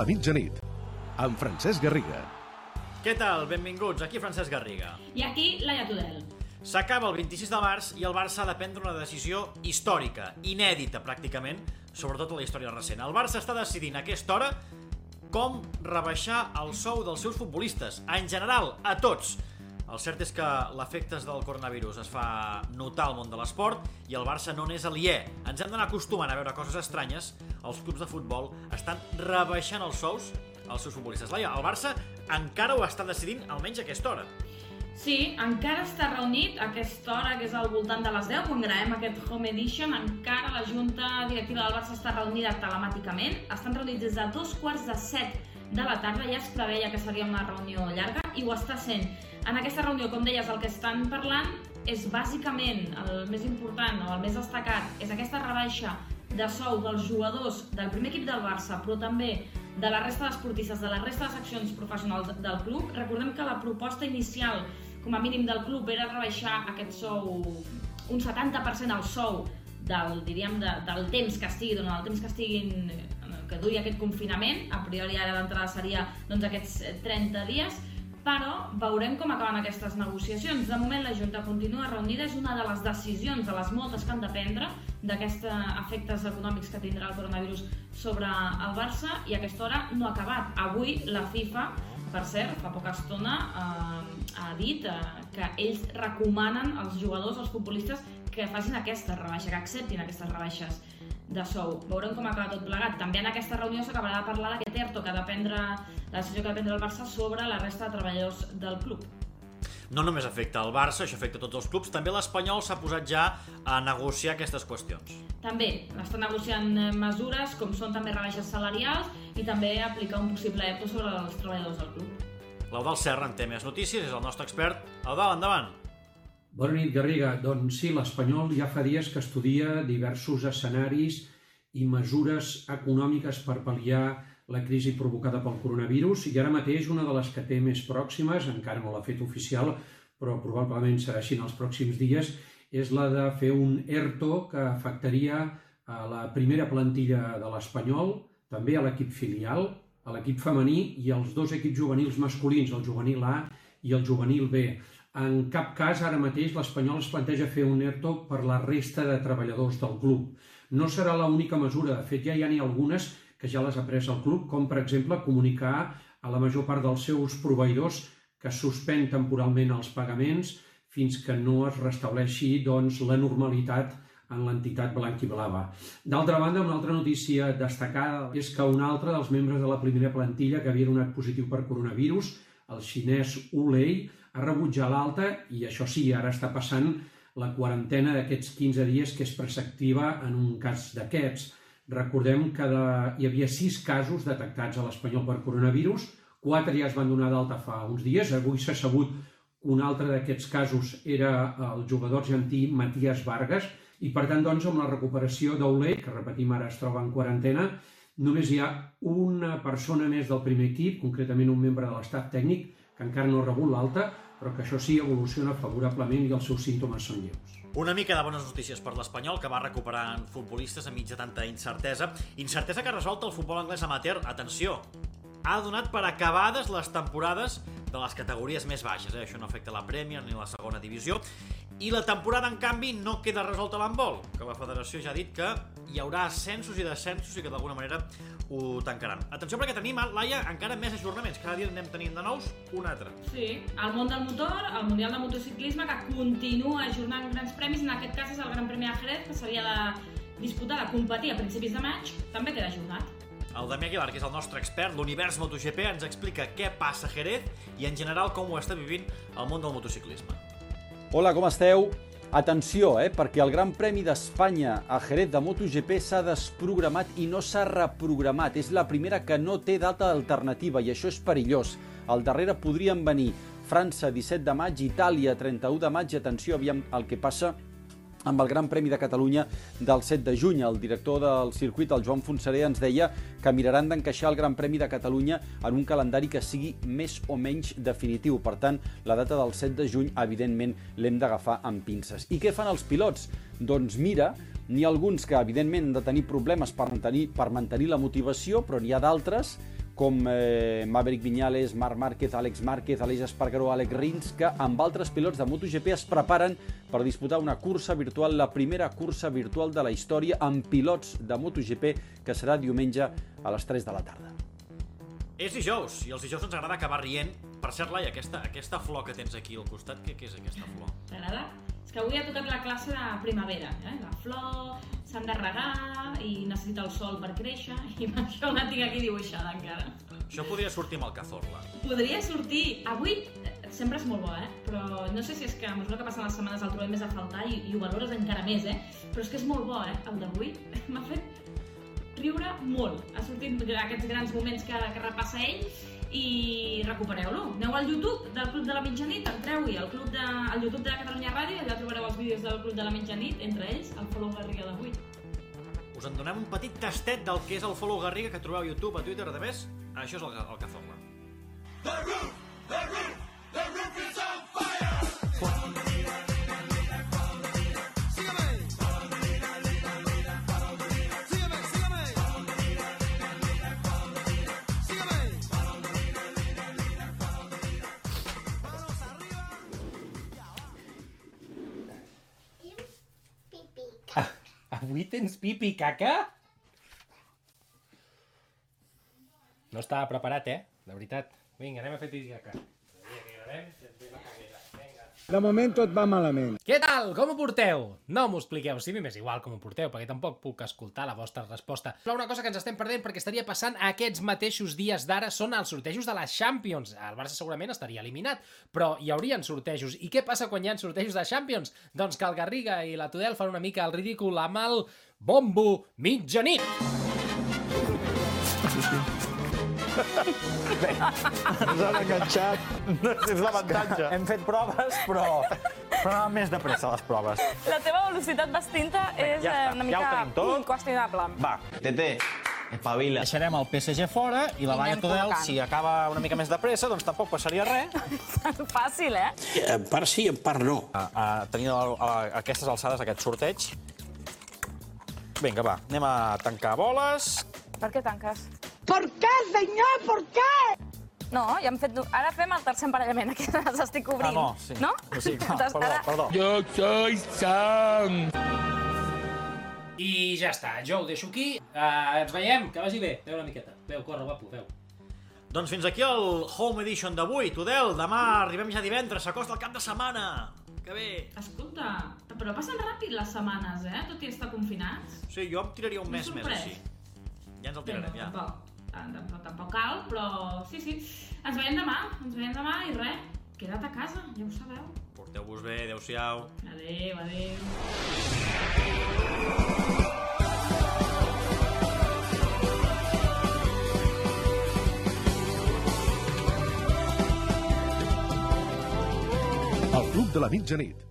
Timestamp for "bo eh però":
334.22-335.08